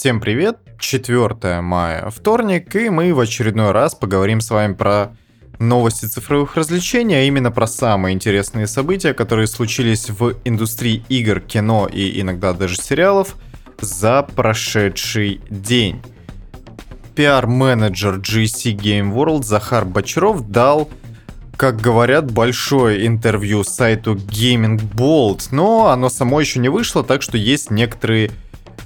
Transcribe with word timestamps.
Всем 0.00 0.18
привет! 0.18 0.56
4 0.78 1.60
мая, 1.60 2.08
вторник, 2.08 2.74
и 2.74 2.88
мы 2.88 3.12
в 3.12 3.20
очередной 3.20 3.72
раз 3.72 3.94
поговорим 3.94 4.40
с 4.40 4.48
вами 4.48 4.72
про 4.72 5.14
новости 5.58 6.06
цифровых 6.06 6.56
развлечений, 6.56 7.16
а 7.16 7.22
именно 7.24 7.50
про 7.50 7.66
самые 7.66 8.14
интересные 8.14 8.66
события, 8.66 9.12
которые 9.12 9.46
случились 9.46 10.08
в 10.08 10.36
индустрии 10.46 11.04
игр, 11.10 11.40
кино 11.40 11.86
и 11.86 12.18
иногда 12.18 12.54
даже 12.54 12.76
сериалов 12.76 13.36
за 13.82 14.22
прошедший 14.22 15.42
день. 15.50 16.00
Пиар-менеджер 17.14 18.20
GC 18.20 18.76
Game 18.76 19.12
World 19.12 19.42
Захар 19.42 19.84
Бочаров 19.84 20.50
дал 20.50 20.88
как 21.58 21.78
говорят, 21.82 22.32
большое 22.32 23.06
интервью 23.06 23.64
сайту 23.64 24.14
Gaming 24.14 24.80
Bolt, 24.80 25.48
но 25.50 25.88
оно 25.88 26.08
само 26.08 26.40
еще 26.40 26.58
не 26.58 26.70
вышло, 26.70 27.04
так 27.04 27.20
что 27.20 27.36
есть 27.36 27.70
некоторые 27.70 28.30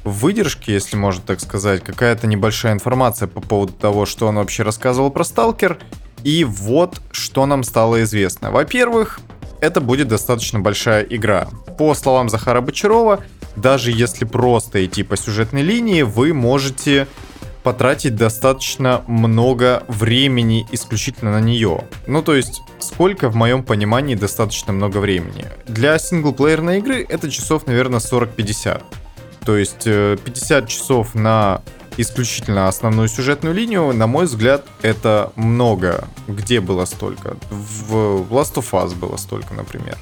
выдержки, 0.04 0.70
если 0.70 0.96
можно 0.96 1.22
так 1.22 1.40
сказать, 1.40 1.82
какая-то 1.82 2.26
небольшая 2.26 2.72
информация 2.72 3.26
по 3.26 3.40
поводу 3.40 3.72
того, 3.72 4.06
что 4.06 4.26
он 4.26 4.36
вообще 4.36 4.62
рассказывал 4.62 5.10
про 5.10 5.24
Сталкер. 5.24 5.78
И 6.22 6.44
вот 6.44 7.00
что 7.10 7.46
нам 7.46 7.64
стало 7.64 8.02
известно. 8.02 8.50
Во-первых, 8.50 9.20
это 9.60 9.80
будет 9.80 10.08
достаточно 10.08 10.60
большая 10.60 11.02
игра. 11.02 11.48
По 11.78 11.94
словам 11.94 12.28
Захара 12.28 12.60
Бочарова, 12.60 13.24
даже 13.56 13.90
если 13.90 14.24
просто 14.24 14.84
идти 14.84 15.02
по 15.02 15.16
сюжетной 15.16 15.62
линии, 15.62 16.02
вы 16.02 16.32
можете 16.32 17.06
потратить 17.62 18.14
достаточно 18.14 19.02
много 19.06 19.82
времени 19.88 20.66
исключительно 20.70 21.32
на 21.32 21.40
нее. 21.40 21.84
Ну, 22.06 22.22
то 22.22 22.34
есть, 22.34 22.62
сколько 22.78 23.30
в 23.30 23.36
моем 23.36 23.64
понимании 23.64 24.14
достаточно 24.14 24.72
много 24.72 24.98
времени? 24.98 25.46
Для 25.66 25.98
синглплеерной 25.98 26.78
игры 26.78 27.04
это 27.08 27.30
часов, 27.30 27.66
наверное, 27.66 28.00
40-50. 28.00 28.82
То 29.44 29.56
есть, 29.56 29.84
50 29.84 30.64
э, 30.64 30.66
часов 30.66 31.14
на 31.14 31.62
исключительно 31.96 32.68
основную 32.68 33.08
сюжетную 33.08 33.54
линию, 33.54 33.92
на 33.92 34.06
мой 34.06 34.24
взгляд, 34.24 34.66
это 34.82 35.32
много. 35.36 36.08
Где 36.26 36.60
было 36.60 36.84
столько? 36.86 37.36
В 37.50 38.26
Last 38.30 38.54
of 38.54 38.70
Us 38.72 38.94
было 38.94 39.16
столько, 39.16 39.54
например. 39.54 39.96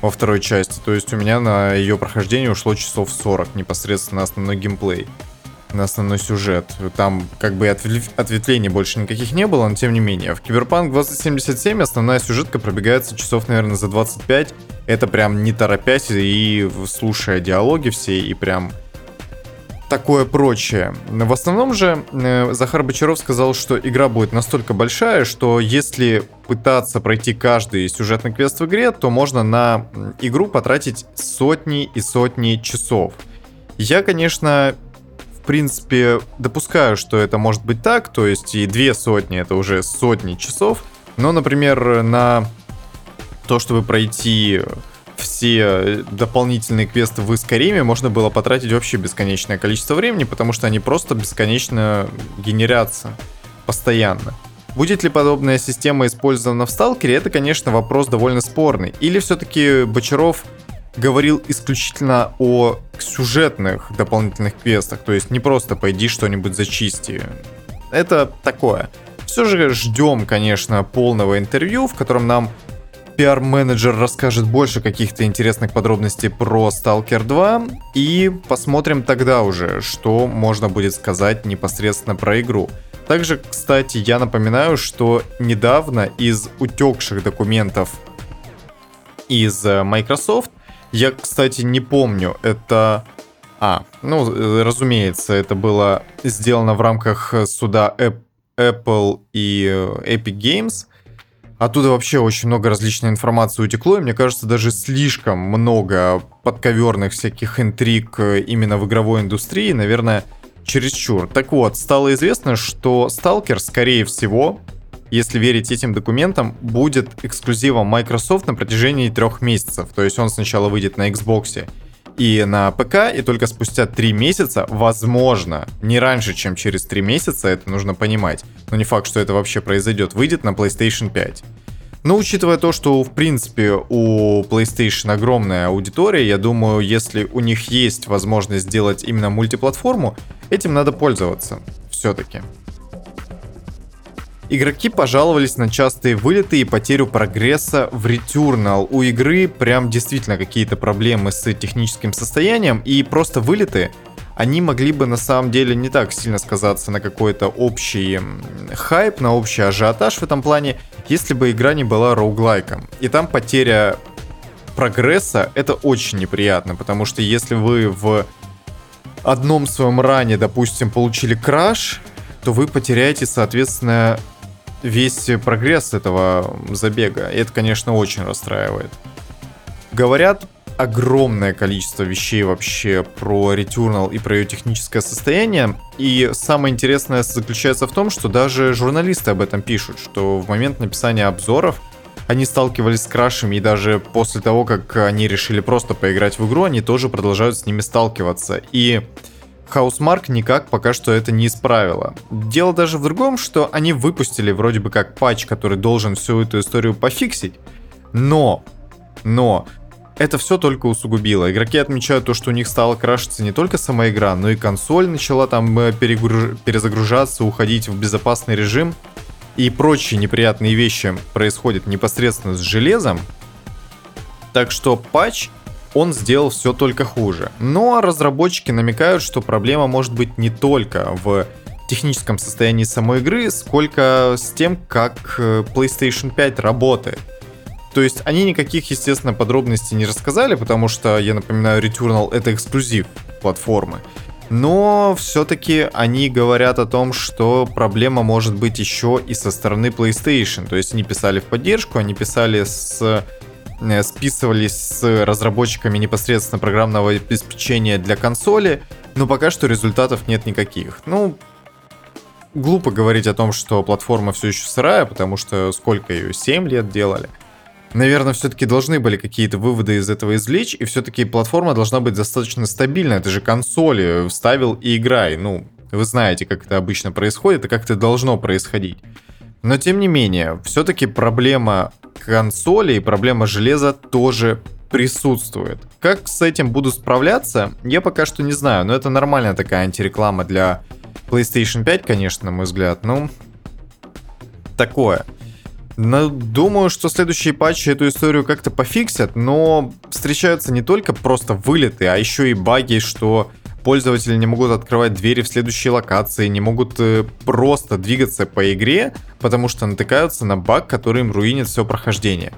Во 0.00 0.10
второй 0.10 0.40
части. 0.40 0.80
То 0.84 0.92
есть 0.92 1.12
у 1.12 1.16
меня 1.16 1.38
на 1.38 1.74
ее 1.74 1.96
прохождение 1.96 2.50
ушло 2.50 2.74
часов 2.74 3.10
40 3.10 3.54
непосредственно 3.54 4.22
основной 4.22 4.56
геймплей 4.56 5.06
на 5.74 5.84
основной 5.84 6.18
сюжет. 6.18 6.66
Там 6.96 7.26
как 7.38 7.54
бы 7.54 7.68
ответвлений 7.68 8.68
больше 8.68 8.98
никаких 8.98 9.32
не 9.32 9.46
было, 9.46 9.68
но 9.68 9.74
тем 9.74 9.92
не 9.92 10.00
менее. 10.00 10.34
В 10.34 10.42
Cyberpunk 10.42 10.90
2077 10.90 11.82
основная 11.82 12.18
сюжетка 12.18 12.58
пробегается 12.58 13.16
часов, 13.16 13.48
наверное, 13.48 13.76
за 13.76 13.88
25. 13.88 14.54
Это 14.86 15.06
прям 15.06 15.44
не 15.44 15.52
торопясь 15.52 16.10
и 16.10 16.68
слушая 16.86 17.40
диалоги 17.40 17.90
все, 17.90 18.18
и 18.18 18.34
прям 18.34 18.72
такое 19.92 20.24
прочее. 20.24 20.94
В 21.10 21.32
основном 21.34 21.74
же 21.74 22.02
э, 22.12 22.54
Захар 22.54 22.82
Бочаров 22.82 23.18
сказал, 23.18 23.52
что 23.52 23.78
игра 23.78 24.08
будет 24.08 24.32
настолько 24.32 24.72
большая, 24.72 25.26
что 25.26 25.60
если 25.60 26.22
пытаться 26.46 26.98
пройти 27.02 27.34
каждый 27.34 27.86
сюжетный 27.90 28.32
квест 28.32 28.58
в 28.58 28.64
игре, 28.64 28.90
то 28.90 29.10
можно 29.10 29.42
на 29.42 29.86
игру 30.22 30.46
потратить 30.46 31.04
сотни 31.14 31.90
и 31.94 32.00
сотни 32.00 32.56
часов. 32.56 33.12
Я, 33.76 34.02
конечно, 34.02 34.74
в 35.42 35.44
принципе, 35.44 36.20
допускаю, 36.38 36.96
что 36.96 37.18
это 37.18 37.36
может 37.36 37.62
быть 37.62 37.82
так, 37.82 38.10
то 38.10 38.26
есть 38.26 38.54
и 38.54 38.64
две 38.64 38.94
сотни 38.94 39.38
это 39.38 39.56
уже 39.56 39.82
сотни 39.82 40.36
часов, 40.36 40.84
но, 41.18 41.32
например, 41.32 42.02
на 42.02 42.48
то, 43.46 43.58
чтобы 43.58 43.82
пройти 43.82 44.60
все 45.16 46.04
дополнительные 46.10 46.86
квесты 46.86 47.22
в 47.22 47.34
Искариме 47.34 47.82
можно 47.82 48.10
было 48.10 48.30
потратить 48.30 48.72
вообще 48.72 48.96
бесконечное 48.96 49.58
количество 49.58 49.94
времени, 49.94 50.24
потому 50.24 50.52
что 50.52 50.66
они 50.66 50.80
просто 50.80 51.14
бесконечно 51.14 52.08
генерятся 52.38 53.16
постоянно. 53.66 54.34
Будет 54.74 55.02
ли 55.02 55.10
подобная 55.10 55.58
система 55.58 56.06
использована 56.06 56.66
в 56.66 56.70
Сталкере, 56.70 57.14
это, 57.14 57.30
конечно, 57.30 57.70
вопрос 57.72 58.08
довольно 58.08 58.40
спорный. 58.40 58.94
Или 59.00 59.18
все-таки 59.18 59.84
Бочаров 59.84 60.44
говорил 60.96 61.42
исключительно 61.46 62.32
о 62.38 62.78
сюжетных 62.98 63.90
дополнительных 63.96 64.54
квестах, 64.56 65.00
то 65.00 65.12
есть 65.12 65.30
не 65.30 65.40
просто 65.40 65.76
пойди 65.76 66.08
что-нибудь 66.08 66.56
зачисти. 66.56 67.22
Это 67.90 68.30
такое. 68.42 68.88
Все 69.26 69.44
же 69.44 69.70
ждем, 69.70 70.26
конечно, 70.26 70.82
полного 70.82 71.38
интервью, 71.38 71.86
в 71.86 71.94
котором 71.94 72.26
нам 72.26 72.50
пиар-менеджер 73.16 73.96
расскажет 73.96 74.46
больше 74.46 74.80
каких-то 74.80 75.24
интересных 75.24 75.72
подробностей 75.72 76.30
про 76.30 76.68
Stalker 76.68 77.22
2. 77.22 77.62
И 77.94 78.30
посмотрим 78.48 79.02
тогда 79.02 79.42
уже, 79.42 79.80
что 79.80 80.26
можно 80.26 80.68
будет 80.68 80.94
сказать 80.94 81.44
непосредственно 81.44 82.16
про 82.16 82.40
игру. 82.40 82.70
Также, 83.06 83.38
кстати, 83.38 83.98
я 83.98 84.18
напоминаю, 84.18 84.76
что 84.76 85.22
недавно 85.38 86.10
из 86.18 86.48
утекших 86.58 87.22
документов 87.22 87.90
из 89.28 89.64
э, 89.64 89.82
Microsoft 89.82 90.50
я, 90.92 91.10
кстати, 91.12 91.62
не 91.62 91.80
помню, 91.80 92.36
это... 92.42 93.04
А, 93.58 93.84
ну, 94.02 94.62
разумеется, 94.62 95.34
это 95.34 95.54
было 95.54 96.02
сделано 96.24 96.74
в 96.74 96.80
рамках 96.80 97.32
суда 97.46 97.94
Apple 98.56 99.20
и 99.32 99.68
э, 99.70 100.16
Epic 100.16 100.38
Games. 100.38 100.86
Оттуда 101.62 101.90
вообще 101.90 102.18
очень 102.18 102.48
много 102.48 102.70
различной 102.70 103.10
информации 103.10 103.62
утекло, 103.62 103.96
и 103.96 104.00
мне 104.00 104.14
кажется, 104.14 104.46
даже 104.46 104.72
слишком 104.72 105.38
много 105.38 106.20
подковерных 106.42 107.12
всяких 107.12 107.60
интриг 107.60 108.18
э, 108.18 108.40
именно 108.40 108.78
в 108.78 108.86
игровой 108.88 109.20
индустрии, 109.20 109.70
наверное, 109.70 110.24
чересчур. 110.64 111.28
Так 111.28 111.52
вот, 111.52 111.76
стало 111.76 112.12
известно, 112.14 112.56
что 112.56 113.06
Stalker, 113.08 113.60
скорее 113.60 114.04
всего, 114.04 114.58
если 115.12 115.38
верить 115.38 115.70
этим 115.70 115.94
документам, 115.94 116.56
будет 116.62 117.10
эксклюзивом 117.22 117.86
Microsoft 117.86 118.48
на 118.48 118.56
протяжении 118.56 119.08
трех 119.08 119.40
месяцев. 119.40 119.90
То 119.94 120.02
есть 120.02 120.18
он 120.18 120.30
сначала 120.30 120.68
выйдет 120.68 120.96
на 120.96 121.10
Xbox 121.10 121.64
и 122.16 122.44
на 122.46 122.70
ПК, 122.70 123.14
и 123.14 123.22
только 123.22 123.46
спустя 123.46 123.86
три 123.86 124.12
месяца, 124.12 124.66
возможно, 124.68 125.66
не 125.80 125.98
раньше, 125.98 126.34
чем 126.34 126.56
через 126.56 126.84
три 126.84 127.00
месяца, 127.02 127.48
это 127.48 127.70
нужно 127.70 127.94
понимать, 127.94 128.44
но 128.70 128.76
не 128.76 128.84
факт, 128.84 129.06
что 129.06 129.20
это 129.20 129.32
вообще 129.32 129.60
произойдет, 129.60 130.14
выйдет 130.14 130.44
на 130.44 130.50
PlayStation 130.50 131.10
5. 131.10 131.42
Но 132.04 132.16
учитывая 132.16 132.56
то, 132.56 132.72
что 132.72 133.02
в 133.04 133.12
принципе 133.12 133.72
у 133.88 134.42
PlayStation 134.42 135.12
огромная 135.12 135.68
аудитория, 135.68 136.26
я 136.26 136.36
думаю, 136.36 136.80
если 136.80 137.28
у 137.32 137.40
них 137.40 137.70
есть 137.70 138.08
возможность 138.08 138.66
сделать 138.66 139.04
именно 139.04 139.30
мультиплатформу, 139.30 140.16
этим 140.50 140.74
надо 140.74 140.90
пользоваться 140.92 141.60
все-таки. 141.90 142.42
Игроки 144.48 144.90
пожаловались 144.90 145.56
на 145.56 145.70
частые 145.70 146.14
вылеты 146.14 146.60
и 146.60 146.64
потерю 146.64 147.06
прогресса 147.06 147.88
в 147.90 148.04
Returnal. 148.06 148.86
У 148.90 149.00
игры 149.02 149.48
прям 149.48 149.88
действительно 149.88 150.36
какие-то 150.36 150.76
проблемы 150.76 151.32
с 151.32 151.54
техническим 151.54 152.12
состоянием, 152.12 152.82
и 152.84 153.02
просто 153.02 153.40
вылеты 153.40 153.92
они 154.34 154.60
могли 154.60 154.92
бы 154.92 155.06
на 155.06 155.16
самом 155.16 155.50
деле 155.50 155.74
не 155.74 155.88
так 155.88 156.12
сильно 156.12 156.38
сказаться 156.38 156.90
на 156.90 157.00
какой-то 157.00 157.48
общий 157.48 158.20
хайп, 158.72 159.20
на 159.20 159.34
общий 159.34 159.62
ажиотаж 159.62 160.16
в 160.16 160.22
этом 160.22 160.42
плане, 160.42 160.78
если 161.08 161.34
бы 161.34 161.50
игра 161.50 161.74
не 161.74 161.84
была 161.84 162.14
роуглайком. 162.14 162.88
И 163.00 163.08
там 163.08 163.26
потеря 163.26 163.96
прогресса 164.74 165.50
это 165.54 165.74
очень 165.74 166.18
неприятно, 166.18 166.74
потому 166.76 167.04
что 167.04 167.20
если 167.20 167.54
вы 167.54 167.88
в 167.90 168.26
одном 169.22 169.66
своем 169.66 170.00
ране, 170.00 170.36
допустим, 170.36 170.90
получили 170.90 171.34
краш, 171.34 172.00
то 172.42 172.52
вы 172.52 172.66
потеряете, 172.66 173.26
соответственно, 173.26 174.18
весь 174.82 175.30
прогресс 175.44 175.94
этого 175.94 176.56
забега. 176.70 177.28
И 177.28 177.36
это, 177.36 177.52
конечно, 177.52 177.94
очень 177.94 178.24
расстраивает. 178.24 178.90
Говорят 179.92 180.46
огромное 180.76 181.52
количество 181.52 182.02
вещей 182.02 182.42
вообще 182.42 183.04
про 183.04 183.54
Returnal 183.54 184.12
и 184.12 184.18
про 184.18 184.36
ее 184.36 184.44
техническое 184.44 185.00
состояние. 185.00 185.76
И 185.98 186.30
самое 186.32 186.72
интересное 186.72 187.22
заключается 187.22 187.86
в 187.86 187.92
том, 187.92 188.10
что 188.10 188.28
даже 188.28 188.74
журналисты 188.74 189.30
об 189.30 189.40
этом 189.40 189.62
пишут, 189.62 189.98
что 189.98 190.38
в 190.40 190.48
момент 190.48 190.80
написания 190.80 191.26
обзоров 191.26 191.80
они 192.26 192.44
сталкивались 192.44 193.02
с 193.02 193.06
крашами, 193.06 193.56
и 193.56 193.60
даже 193.60 194.00
после 194.00 194.40
того, 194.40 194.64
как 194.64 194.96
они 194.96 195.28
решили 195.28 195.60
просто 195.60 195.94
поиграть 195.94 196.38
в 196.38 196.48
игру, 196.48 196.64
они 196.64 196.80
тоже 196.80 197.08
продолжают 197.08 197.58
с 197.58 197.66
ними 197.66 197.80
сталкиваться. 197.80 198.62
И 198.72 199.02
Housemark 199.72 200.24
никак 200.28 200.68
пока 200.68 200.92
что 200.92 201.12
это 201.12 201.32
не 201.32 201.46
исправило. 201.46 202.14
Дело 202.30 202.72
даже 202.72 202.98
в 202.98 203.02
другом, 203.02 203.38
что 203.38 203.68
они 203.72 203.92
выпустили 203.92 204.50
вроде 204.50 204.80
бы 204.80 204.90
как 204.90 205.14
патч, 205.14 205.46
который 205.46 205.78
должен 205.78 206.14
всю 206.14 206.40
эту 206.40 206.60
историю 206.60 206.94
пофиксить, 206.94 207.54
но, 208.12 208.64
но, 209.24 209.66
это 210.22 210.38
все 210.38 210.56
только 210.56 210.86
усугубило. 210.86 211.50
Игроки 211.50 211.78
отмечают 211.78 212.26
то, 212.26 212.32
что 212.32 212.50
у 212.50 212.52
них 212.52 212.68
стала 212.68 212.94
крашиться 212.94 213.42
не 213.42 213.50
только 213.50 213.76
сама 213.76 214.08
игра, 214.08 214.36
но 214.36 214.50
и 214.50 214.56
консоль 214.56 215.08
начала 215.08 215.48
там 215.48 215.76
э, 215.80 215.92
перегруж... 215.92 216.56
перезагружаться, 216.64 217.42
уходить 217.42 217.88
в 217.88 217.98
безопасный 217.98 218.54
режим. 218.54 218.94
И 219.56 219.68
прочие 219.68 220.20
неприятные 220.20 220.74
вещи 220.74 221.14
происходят 221.34 221.86
непосредственно 221.88 222.54
с 222.54 222.60
железом. 222.60 223.18
Так 224.52 224.70
что 224.70 224.96
патч 224.96 225.48
он 225.92 226.12
сделал 226.14 226.50
все 226.50 226.72
только 226.72 227.04
хуже. 227.04 227.50
Но 227.58 228.00
разработчики 228.00 228.70
намекают, 228.70 229.22
что 229.22 229.42
проблема 229.42 229.88
может 229.88 230.14
быть 230.14 230.38
не 230.38 230.50
только 230.50 231.16
в 231.24 231.46
техническом 231.88 232.38
состоянии 232.38 232.84
самой 232.84 233.18
игры, 233.18 233.50
сколько 233.50 234.36
с 234.38 234.52
тем, 234.52 234.78
как 234.88 235.34
э, 235.38 235.64
PlayStation 235.74 236.32
5 236.32 236.60
работает. 236.60 237.18
То 237.94 238.00
есть 238.00 238.22
они 238.24 238.44
никаких, 238.44 238.90
естественно, 238.90 239.34
подробностей 239.34 239.96
не 239.96 240.06
рассказали, 240.06 240.54
потому 240.54 240.88
что, 240.88 241.18
я 241.18 241.34
напоминаю, 241.34 241.82
Returnal 241.82 242.32
это 242.32 242.54
эксклюзив 242.54 243.06
платформы. 243.40 244.00
Но 244.48 245.14
все-таки 245.18 245.88
они 245.92 246.28
говорят 246.28 246.78
о 246.78 246.86
том, 246.86 247.12
что 247.12 247.66
проблема 247.66 248.22
может 248.22 248.54
быть 248.54 248.78
еще 248.78 249.20
и 249.26 249.34
со 249.34 249.50
стороны 249.50 249.86
PlayStation. 249.86 250.68
То 250.68 250.76
есть 250.76 250.92
они 250.92 251.02
писали 251.04 251.40
в 251.40 251.44
поддержку, 251.44 251.98
они 251.98 252.14
писали 252.14 252.64
с 252.64 253.24
э, 253.80 254.02
списывались 254.02 254.76
с 254.76 255.24
разработчиками 255.24 255.98
непосредственно 255.98 256.58
программного 256.58 257.12
обеспечения 257.12 257.98
для 257.98 258.16
консоли, 258.16 258.82
но 259.14 259.26
пока 259.26 259.50
что 259.50 259.66
результатов 259.66 260.28
нет 260.28 260.44
никаких. 260.44 261.00
Ну, 261.06 261.36
глупо 262.54 262.90
говорить 262.90 263.26
о 263.26 263.34
том, 263.34 263.52
что 263.52 263.82
платформа 263.82 264.32
все 264.32 264.48
еще 264.48 264.66
сырая, 264.66 265.06
потому 265.06 265.36
что 265.36 265.72
сколько 265.72 266.12
ее, 266.12 266.32
7 266.32 266.68
лет 266.68 266.90
делали. 266.90 267.28
Наверное, 267.94 268.32
все-таки 268.32 268.64
должны 268.64 269.00
были 269.00 269.16
какие-то 269.16 269.58
выводы 269.58 269.96
из 269.96 270.08
этого 270.08 270.36
извлечь, 270.36 270.74
и 270.74 270.84
все-таки 270.84 271.24
платформа 271.24 271.74
должна 271.74 272.00
быть 272.00 272.14
достаточно 272.14 272.66
стабильна. 272.66 273.14
Это 273.14 273.30
же 273.30 273.40
консоли, 273.40 274.28
вставил 274.28 274.74
и 274.74 274.96
играй. 274.96 275.36
Ну, 275.36 275.66
вы 275.90 276.04
знаете, 276.04 276.46
как 276.46 276.64
это 276.64 276.78
обычно 276.78 277.12
происходит 277.12 277.64
и 277.64 277.68
как 277.68 277.84
это 277.84 277.96
должно 277.96 278.38
происходить. 278.38 278.98
Но 279.62 279.76
тем 279.76 280.00
не 280.00 280.08
менее, 280.08 280.60
все-таки 280.64 281.06
проблема 281.06 281.92
консоли 282.18 282.94
и 282.94 283.00
проблема 283.00 283.46
железа 283.46 283.92
тоже 283.92 284.60
присутствует. 284.90 285.78
Как 286.00 286.28
с 286.28 286.42
этим 286.42 286.70
буду 286.70 286.90
справляться, 286.90 287.72
я 287.84 288.00
пока 288.00 288.26
что 288.26 288.42
не 288.42 288.52
знаю, 288.52 288.84
но 288.84 288.94
это 288.94 289.08
нормальная 289.08 289.54
такая 289.54 289.84
антиреклама 289.84 290.44
для 290.44 290.82
PlayStation 291.28 291.84
5, 291.84 292.02
конечно, 292.04 292.46
на 292.46 292.50
мой 292.50 292.64
взгляд, 292.64 293.04
ну, 293.04 293.30
такое. 294.76 295.24
Думаю, 295.96 296.90
что 296.90 297.08
следующие 297.08 297.54
патчи 297.54 297.90
эту 297.90 298.08
историю 298.08 298.44
как-то 298.44 298.70
пофиксят, 298.70 299.36
но 299.36 299.92
встречаются 300.10 300.72
не 300.72 300.82
только 300.82 301.12
просто 301.12 301.54
вылеты, 301.54 302.06
а 302.06 302.16
еще 302.16 302.50
и 302.50 302.54
баги, 302.54 302.98
что 302.98 303.50
пользователи 303.82 304.36
не 304.36 304.46
могут 304.46 304.70
открывать 304.70 305.14
двери 305.14 305.42
в 305.42 305.48
следующие 305.48 305.92
локации, 305.92 306.48
не 306.48 306.60
могут 306.60 306.94
э, 306.98 307.24
просто 307.44 307.98
двигаться 307.98 308.46
по 308.46 308.72
игре, 308.72 309.12
потому 309.40 309.68
что 309.68 309.86
натыкаются 309.86 310.44
на 310.44 310.56
баг, 310.56 310.86
который 310.86 311.20
им 311.20 311.32
руинит 311.32 311.68
все 311.68 311.84
прохождение. 311.84 312.52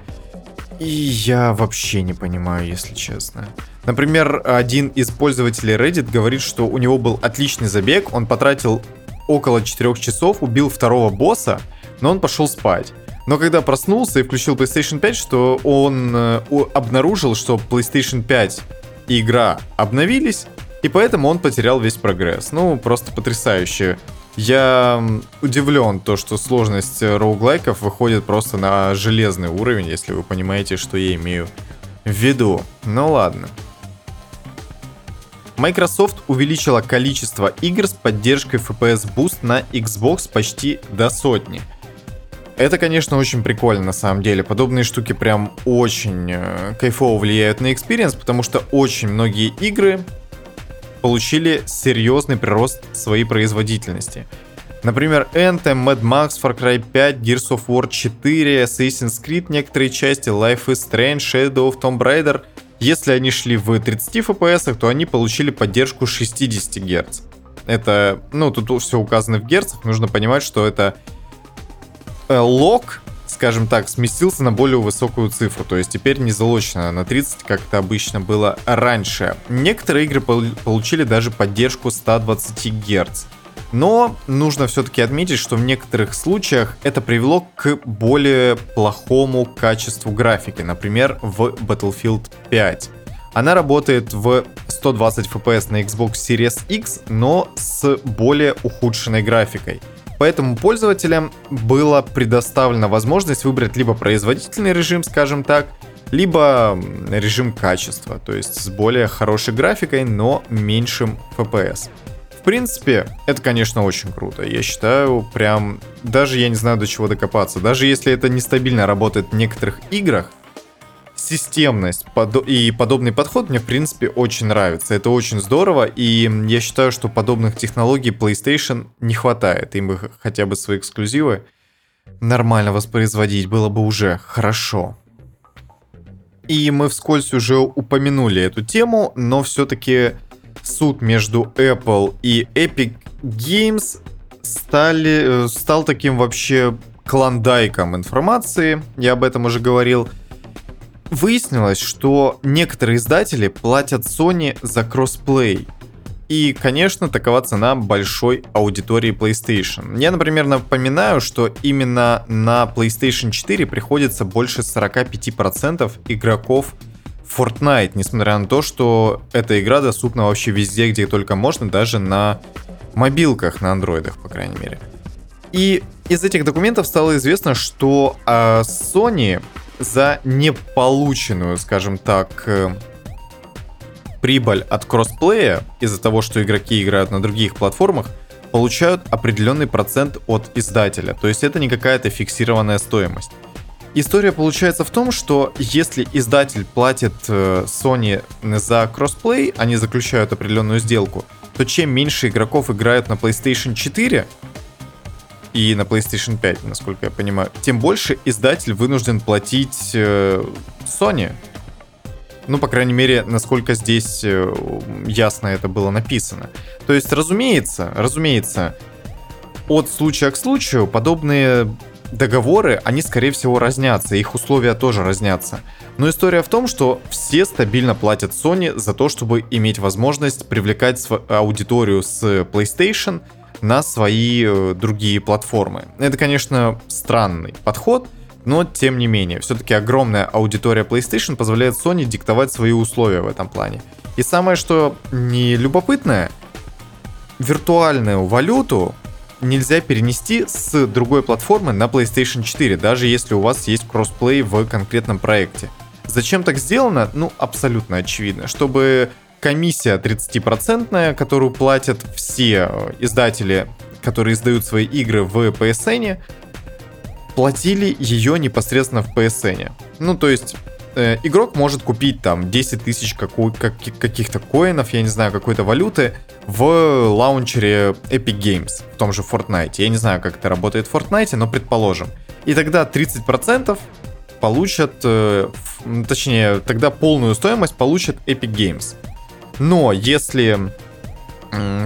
И 0.79 0.87
я 0.87 1.53
вообще 1.53 2.01
не 2.01 2.13
понимаю, 2.13 2.67
если 2.67 2.93
честно. 2.93 3.47
Например, 3.85 4.41
один 4.45 4.89
из 4.89 5.09
пользователей 5.09 5.75
Reddit 5.75 6.11
говорит, 6.11 6.41
что 6.41 6.67
у 6.67 6.77
него 6.77 6.97
был 6.97 7.19
отличный 7.21 7.67
забег, 7.67 8.13
он 8.13 8.25
потратил 8.25 8.81
около 9.27 9.63
4 9.63 9.93
часов, 9.95 10.37
убил 10.41 10.69
второго 10.69 11.09
босса, 11.09 11.61
но 12.01 12.11
он 12.11 12.19
пошел 12.19 12.47
спать. 12.47 12.93
Но 13.27 13.37
когда 13.37 13.61
проснулся 13.61 14.19
и 14.19 14.23
включил 14.23 14.55
PlayStation 14.55 14.99
5, 14.99 15.15
что 15.15 15.59
он 15.63 16.11
э, 16.15 16.41
обнаружил, 16.73 17.35
что 17.35 17.59
PlayStation 17.69 18.21
5 18.21 18.61
и 19.07 19.21
игра 19.21 19.59
обновились, 19.77 20.45
и 20.83 20.89
поэтому 20.89 21.27
он 21.27 21.39
потерял 21.39 21.79
весь 21.79 21.95
прогресс. 21.95 22.51
Ну, 22.51 22.77
просто 22.77 23.11
потрясающе. 23.11 23.97
Я 24.35 25.03
удивлен 25.41 25.99
то, 25.99 26.17
что 26.17 26.37
сложность 26.37 27.01
роуглайков 27.01 27.81
выходит 27.81 28.25
просто 28.25 28.57
на 28.57 28.93
железный 28.93 29.47
уровень, 29.47 29.87
если 29.87 30.11
вы 30.11 30.23
понимаете, 30.23 30.77
что 30.77 30.97
я 30.97 31.15
имею 31.15 31.47
в 32.03 32.11
виду. 32.11 32.61
Ну 32.83 33.13
ладно. 33.13 33.47
Microsoft 35.57 36.17
увеличила 36.27 36.81
количество 36.81 37.53
игр 37.61 37.87
с 37.87 37.93
поддержкой 37.93 38.59
FPS 38.59 39.09
Boost 39.15 39.37
на 39.41 39.61
Xbox 39.71 40.29
почти 40.29 40.79
до 40.89 41.09
сотни. 41.09 41.61
Это, 42.57 42.77
конечно, 42.77 43.17
очень 43.17 43.43
прикольно 43.43 43.83
на 43.83 43.91
самом 43.91 44.23
деле. 44.23 44.41
Подобные 44.41 44.85
штуки 44.85 45.11
прям 45.11 45.51
очень 45.65 46.31
э, 46.31 46.73
кайфово 46.79 47.19
влияют 47.19 47.59
на 47.59 47.73
experience, 47.73 48.15
потому 48.15 48.43
что 48.43 48.63
очень 48.71 49.09
многие 49.09 49.49
игры 49.59 49.99
получили 51.01 51.61
серьезный 51.65 52.37
прирост 52.37 52.81
своей 52.95 53.25
производительности. 53.25 54.25
Например, 54.83 55.27
Anthem, 55.33 55.83
Mad 55.83 56.01
Max, 56.01 56.39
Far 56.41 56.57
Cry 56.57 56.81
5, 56.81 57.17
Gears 57.17 57.49
of 57.49 57.63
War 57.67 57.89
4, 57.89 58.63
Assassin's 58.63 59.21
Creed 59.21 59.47
некоторые 59.49 59.89
части, 59.89 60.29
Life 60.29 60.67
is 60.67 60.89
Strange, 60.89 61.17
Shadow 61.17 61.69
of 61.69 61.81
Tomb 61.81 61.97
Raider. 61.97 62.43
Если 62.79 63.11
они 63.11 63.31
шли 63.31 63.57
в 63.57 63.77
30 63.77 64.15
FPS, 64.15 64.75
то 64.75 64.87
они 64.87 65.05
получили 65.05 65.49
поддержку 65.49 66.05
60 66.05 66.83
Гц. 66.83 67.21
Это, 67.65 68.21
ну, 68.31 68.51
тут 68.51 68.81
все 68.81 68.97
указано 68.97 69.39
в 69.39 69.45
герцах, 69.45 69.83
нужно 69.83 70.07
понимать, 70.07 70.43
что 70.43 70.65
это 70.65 70.95
лог 72.29 73.01
скажем 73.27 73.67
так, 73.67 73.89
сместился 73.89 74.43
на 74.43 74.51
более 74.51 74.79
высокую 74.79 75.29
цифру. 75.29 75.65
То 75.65 75.77
есть 75.77 75.91
теперь 75.91 76.19
не 76.19 76.31
залочено 76.31 76.91
на 76.91 77.05
30, 77.05 77.43
как 77.43 77.59
это 77.59 77.79
обычно 77.79 78.21
было 78.21 78.57
раньше. 78.65 79.35
Некоторые 79.49 80.05
игры 80.05 80.21
получили 80.21 81.03
даже 81.03 81.31
поддержку 81.31 81.91
120 81.91 82.73
Гц. 82.87 83.25
Но 83.71 84.15
нужно 84.27 84.67
все-таки 84.67 85.01
отметить, 85.01 85.39
что 85.39 85.55
в 85.55 85.61
некоторых 85.65 86.13
случаях 86.13 86.77
это 86.83 87.01
привело 87.01 87.47
к 87.55 87.79
более 87.83 88.55
плохому 88.55 89.45
качеству 89.45 90.11
графики, 90.11 90.61
например, 90.61 91.19
в 91.21 91.55
Battlefield 91.55 92.31
5. 92.49 92.89
Она 93.33 93.53
работает 93.53 94.13
в 94.13 94.45
120 94.69 95.27
FPS 95.27 95.71
на 95.71 95.81
Xbox 95.81 96.13
Series 96.13 96.61
X, 96.69 97.01
но 97.09 97.49
с 97.57 97.97
более 98.05 98.55
ухудшенной 98.63 99.23
графикой. 99.23 99.81
Поэтому 100.17 100.55
пользователям 100.55 101.31
была 101.49 102.01
предоставлена 102.01 102.87
возможность 102.87 103.45
выбрать 103.45 103.75
либо 103.75 103.93
производительный 103.93 104.73
режим, 104.73 105.03
скажем 105.03 105.43
так, 105.43 105.67
либо 106.11 106.79
режим 107.09 107.51
качества, 107.51 108.19
то 108.19 108.33
есть 108.33 108.61
с 108.61 108.69
более 108.69 109.07
хорошей 109.07 109.53
графикой, 109.53 110.03
но 110.03 110.43
меньшим 110.49 111.17
FPS. 111.37 111.89
В 112.39 112.43
принципе, 112.43 113.07
это, 113.25 113.41
конечно, 113.41 113.83
очень 113.83 114.11
круто. 114.11 114.43
Я 114.43 114.61
считаю, 114.61 115.27
прям, 115.33 115.79
даже 116.03 116.37
я 116.37 116.47
не 116.47 116.55
знаю 116.55 116.77
до 116.77 116.85
чего 116.85 117.07
докопаться. 117.07 117.59
Даже 117.59 117.87
если 117.87 118.13
это 118.13 118.29
нестабильно 118.29 118.85
работает 118.85 119.31
в 119.31 119.35
некоторых 119.35 119.79
играх, 119.89 120.29
системность 121.25 122.05
и 122.47 122.71
подобный 122.71 123.11
подход 123.11 123.49
мне, 123.49 123.59
в 123.59 123.65
принципе, 123.65 124.07
очень 124.07 124.47
нравится. 124.47 124.93
Это 124.93 125.09
очень 125.09 125.39
здорово, 125.41 125.85
и 125.85 126.29
я 126.47 126.59
считаю, 126.61 126.91
что 126.91 127.09
подобных 127.09 127.57
технологий 127.57 128.11
PlayStation 128.11 128.87
не 128.99 129.13
хватает. 129.13 129.75
Им 129.75 129.87
бы 129.87 130.11
хотя 130.19 130.45
бы 130.45 130.55
свои 130.55 130.77
эксклюзивы 130.77 131.43
нормально 132.21 132.71
воспроизводить 132.71 133.47
было 133.47 133.69
бы 133.69 133.81
уже 133.81 134.19
хорошо. 134.25 134.97
И 136.47 136.69
мы 136.69 136.89
вскользь 136.89 137.33
уже 137.33 137.57
упомянули 137.57 138.41
эту 138.41 138.63
тему, 138.63 139.11
но 139.15 139.41
все-таки 139.41 140.11
суд 140.61 141.01
между 141.01 141.51
Apple 141.55 142.15
и 142.21 142.47
Epic 142.53 142.93
Games 143.23 143.99
стали, 144.43 145.45
э, 145.45 145.47
стал 145.47 145.83
таким 145.83 146.17
вообще 146.17 146.77
клондайком 147.03 147.95
информации. 147.95 148.81
Я 148.97 149.13
об 149.13 149.23
этом 149.23 149.45
уже 149.45 149.59
говорил. 149.59 150.07
Выяснилось, 151.11 151.79
что 151.79 152.39
некоторые 152.43 152.97
издатели 152.97 153.47
платят 153.47 154.01
Sony 154.01 154.57
за 154.61 154.83
кроссплей. 154.83 155.67
И, 156.27 156.57
конечно, 156.59 157.07
такова 157.07 157.41
цена 157.41 157.75
большой 157.75 158.43
аудитории 158.53 159.11
PlayStation. 159.13 159.99
Я, 159.99 160.09
например, 160.09 160.47
напоминаю, 160.47 161.21
что 161.21 161.53
именно 161.61 162.25
на 162.27 162.71
PlayStation 162.75 163.29
4 163.29 163.67
приходится 163.67 164.25
больше 164.25 164.61
45% 164.61 165.91
игроков 166.07 166.73
Fortnite, 167.25 167.91
несмотря 167.93 168.39
на 168.39 168.47
то, 168.47 168.63
что 168.63 169.21
эта 169.33 169.61
игра 169.61 169.81
доступна 169.81 170.25
вообще 170.25 170.49
везде, 170.49 170.89
где 170.89 171.05
только 171.05 171.35
можно, 171.35 171.69
даже 171.69 171.99
на 171.99 172.39
мобилках, 172.95 173.61
на 173.61 173.71
андроидах, 173.71 174.17
по 174.17 174.29
крайней 174.29 174.57
мере. 174.57 174.79
И 175.51 175.83
из 176.09 176.23
этих 176.23 176.43
документов 176.43 176.87
стало 176.87 177.17
известно, 177.17 177.53
что 177.53 178.17
э, 178.25 178.61
Sony 178.61 179.41
за 179.79 180.19
неполученную, 180.23 181.57
скажем 181.57 181.97
так, 181.97 182.43
э, 182.47 182.75
прибыль 184.21 184.61
от 184.69 184.85
кроссплея 184.85 185.63
из-за 185.79 186.01
того, 186.01 186.21
что 186.21 186.41
игроки 186.41 186.81
играют 186.81 187.11
на 187.11 187.21
других 187.21 187.55
платформах, 187.55 188.07
получают 188.51 189.01
определенный 189.11 189.67
процент 189.67 190.17
от 190.27 190.49
издателя. 190.55 191.13
То 191.13 191.27
есть 191.27 191.43
это 191.43 191.59
не 191.59 191.69
какая-то 191.69 192.09
фиксированная 192.09 192.77
стоимость. 192.77 193.31
История 193.93 194.31
получается 194.31 194.83
в 194.83 194.89
том, 194.89 195.11
что 195.11 195.53
если 195.57 196.05
издатель 196.11 196.65
платит 196.65 197.13
э, 197.29 197.65
Sony 197.65 198.23
за 198.57 198.89
кроссплей, 198.93 199.53
они 199.57 199.77
заключают 199.77 200.33
определенную 200.33 200.79
сделку, 200.79 201.23
то 201.55 201.65
чем 201.65 201.91
меньше 201.91 202.27
игроков 202.27 202.69
играют 202.69 203.07
на 203.07 203.13
PlayStation 203.13 203.73
4, 203.73 204.25
и 205.55 205.73
на 205.73 205.81
PlayStation 205.81 206.37
5, 206.37 206.65
насколько 206.65 207.05
я 207.05 207.11
понимаю, 207.11 207.49
тем 207.61 207.79
больше 207.79 208.19
издатель 208.25 208.73
вынужден 208.73 209.21
платить 209.21 209.91
э, 209.93 210.43
Sony. 210.85 211.31
Ну, 212.47 212.57
по 212.57 212.67
крайней 212.67 212.91
мере, 212.91 213.23
насколько 213.23 213.73
здесь 213.73 214.21
э, 214.25 214.53
ясно 215.07 215.47
это 215.47 215.69
было 215.69 215.91
написано. 215.91 216.49
То 216.85 216.91
есть, 216.91 217.11
разумеется, 217.13 217.91
разумеется, 217.95 218.75
от 219.69 219.89
случая 219.89 220.29
к 220.31 220.35
случаю 220.35 220.87
подобные 220.87 221.73
договоры, 222.11 222.81
они, 222.83 223.01
скорее 223.01 223.31
всего, 223.31 223.57
разнятся, 223.57 224.17
их 224.17 224.35
условия 224.35 224.73
тоже 224.73 225.03
разнятся. 225.05 225.61
Но 225.97 226.09
история 226.09 226.43
в 226.43 226.49
том, 226.49 226.67
что 226.67 227.01
все 227.09 227.45
стабильно 227.45 227.95
платят 227.95 228.31
Sony 228.31 228.77
за 228.77 228.93
то, 228.93 229.07
чтобы 229.07 229.45
иметь 229.51 229.79
возможность 229.79 230.49
привлекать 230.49 231.07
аудиторию 231.29 232.03
с 232.03 232.21
PlayStation 232.51 233.21
на 233.67 233.83
свои 233.83 234.43
э, 234.45 234.73
другие 234.75 235.19
платформы. 235.19 235.85
Это, 235.97 236.17
конечно, 236.17 236.79
странный 236.87 237.53
подход, 237.63 238.07
но 238.45 238.63
тем 238.63 238.97
не 238.97 239.07
менее, 239.07 239.39
все-таки 239.39 239.73
огромная 239.73 240.25
аудитория 240.25 240.83
PlayStation 240.83 241.35
позволяет 241.35 241.73
Sony 241.73 242.05
диктовать 242.05 242.51
свои 242.51 242.71
условия 242.71 243.21
в 243.21 243.27
этом 243.27 243.49
плане. 243.49 243.81
И 244.17 244.23
самое, 244.23 244.55
что 244.55 244.95
не 245.11 245.55
любопытное, 245.55 246.31
виртуальную 247.39 248.25
валюту 248.25 248.93
нельзя 249.41 249.81
перенести 249.81 250.45
с 250.47 250.87
другой 250.87 251.23
платформы 251.23 251.73
на 251.73 251.85
PlayStation 251.85 252.43
4, 252.43 252.77
даже 252.77 253.07
если 253.07 253.33
у 253.33 253.41
вас 253.41 253.67
есть 253.67 253.87
кроссплей 253.87 254.41
в 254.41 254.65
конкретном 254.67 255.19
проекте. 255.19 255.69
Зачем 256.05 256.43
так 256.43 256.57
сделано? 256.59 257.09
Ну, 257.13 257.33
абсолютно 257.37 257.97
очевидно. 257.97 258.47
Чтобы 258.47 259.09
комиссия 259.45 259.97
30%, 259.97 261.13
которую 261.13 261.51
платят 261.51 262.03
все 262.15 262.67
э, 262.67 262.93
издатели, 262.97 263.67
которые 264.01 264.33
издают 264.33 264.65
свои 264.65 264.85
игры 264.85 265.23
в 265.23 265.37
PSN, 265.37 266.17
платили 267.35 267.95
ее 267.99 268.39
непосредственно 268.39 269.03
в 269.03 269.15
PSN. 269.15 269.71
Ну, 269.99 270.17
то 270.17 270.29
есть 270.29 270.55
э, 270.95 271.17
игрок 271.21 271.55
может 271.55 271.83
купить 271.83 272.23
там 272.23 272.49
10 272.49 272.83
тысяч 272.83 273.13
как- 273.13 273.33
каких-то 273.99 274.39
коинов, 274.39 274.93
я 274.93 275.03
не 275.03 275.09
знаю, 275.09 275.31
какой-то 275.31 275.63
валюты 275.63 276.15
в 276.47 276.63
лаунчере 276.63 277.93
Epic 278.09 278.39
Games, 278.39 278.81
в 278.95 278.97
том 278.97 279.13
же 279.13 279.21
Fortnite. 279.21 279.73
Я 279.77 279.89
не 279.89 279.97
знаю, 279.97 280.21
как 280.21 280.37
это 280.37 280.49
работает 280.49 280.87
в 280.87 280.95
Fortnite, 280.95 281.35
но 281.35 281.47
предположим. 281.47 282.07
И 282.45 282.55
тогда 282.55 282.83
30% 282.83 283.77
получат, 284.41 284.93
э, 285.03 285.49
точнее, 286.07 286.61
тогда 286.61 286.89
полную 286.89 287.35
стоимость 287.35 287.75
получат 287.75 288.15
Epic 288.25 288.51
Games. 288.51 288.95
Но 289.59 289.91
если 289.91 290.71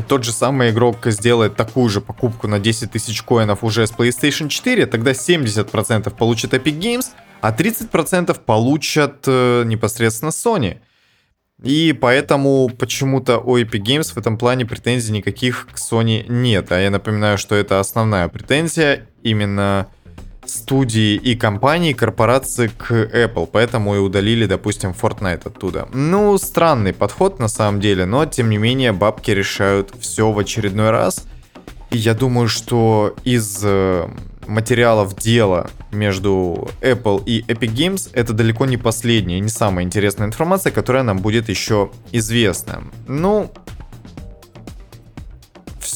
тот 0.07 0.23
же 0.23 0.31
самый 0.31 0.71
игрок 0.71 1.05
сделает 1.05 1.55
такую 1.55 1.89
же 1.89 2.01
покупку 2.01 2.47
на 2.47 2.59
10 2.59 2.91
тысяч 2.91 3.21
коинов 3.21 3.63
уже 3.63 3.85
с 3.85 3.91
PlayStation 3.91 4.49
4, 4.49 4.85
тогда 4.87 5.11
70% 5.11 6.15
получит 6.15 6.53
Epic 6.53 6.79
Games, 6.79 7.05
а 7.41 7.51
30% 7.51 8.39
получат 8.45 9.23
э, 9.27 9.63
непосредственно 9.65 10.29
Sony. 10.29 10.79
И 11.61 11.93
поэтому 11.93 12.69
почему-то 12.69 13.39
у 13.39 13.57
Epic 13.57 13.81
Games 13.81 14.13
в 14.13 14.17
этом 14.17 14.37
плане 14.37 14.65
претензий 14.65 15.11
никаких 15.11 15.67
к 15.71 15.77
Sony 15.77 16.25
нет. 16.27 16.71
А 16.71 16.79
я 16.79 16.89
напоминаю, 16.89 17.37
что 17.37 17.55
это 17.55 17.79
основная 17.79 18.27
претензия 18.29 19.07
именно 19.23 19.87
студии 20.49 21.15
и 21.15 21.35
компании, 21.35 21.93
корпорации 21.93 22.67
к 22.67 22.91
Apple, 22.91 23.47
поэтому 23.51 23.95
и 23.95 23.99
удалили, 23.99 24.45
допустим, 24.45 24.91
Fortnite 24.91 25.47
оттуда. 25.47 25.87
Ну, 25.93 26.37
странный 26.37 26.93
подход 26.93 27.39
на 27.39 27.47
самом 27.47 27.79
деле, 27.79 28.05
но 28.05 28.25
тем 28.25 28.49
не 28.49 28.57
менее 28.57 28.91
бабки 28.91 29.31
решают 29.31 29.91
все 29.99 30.31
в 30.31 30.39
очередной 30.39 30.91
раз. 30.91 31.25
И 31.91 31.97
я 31.97 32.13
думаю, 32.13 32.47
что 32.47 33.15
из 33.23 33.61
э, 33.63 34.07
материалов 34.47 35.15
дела 35.15 35.69
между 35.91 36.69
Apple 36.81 37.23
и 37.25 37.41
Epic 37.47 37.73
Games 37.73 38.09
это 38.13 38.33
далеко 38.33 38.65
не 38.65 38.77
последняя, 38.77 39.39
не 39.39 39.49
самая 39.49 39.85
интересная 39.85 40.27
информация, 40.27 40.71
которая 40.71 41.03
нам 41.03 41.17
будет 41.19 41.49
еще 41.49 41.91
известна. 42.11 42.83
Ну, 43.07 43.51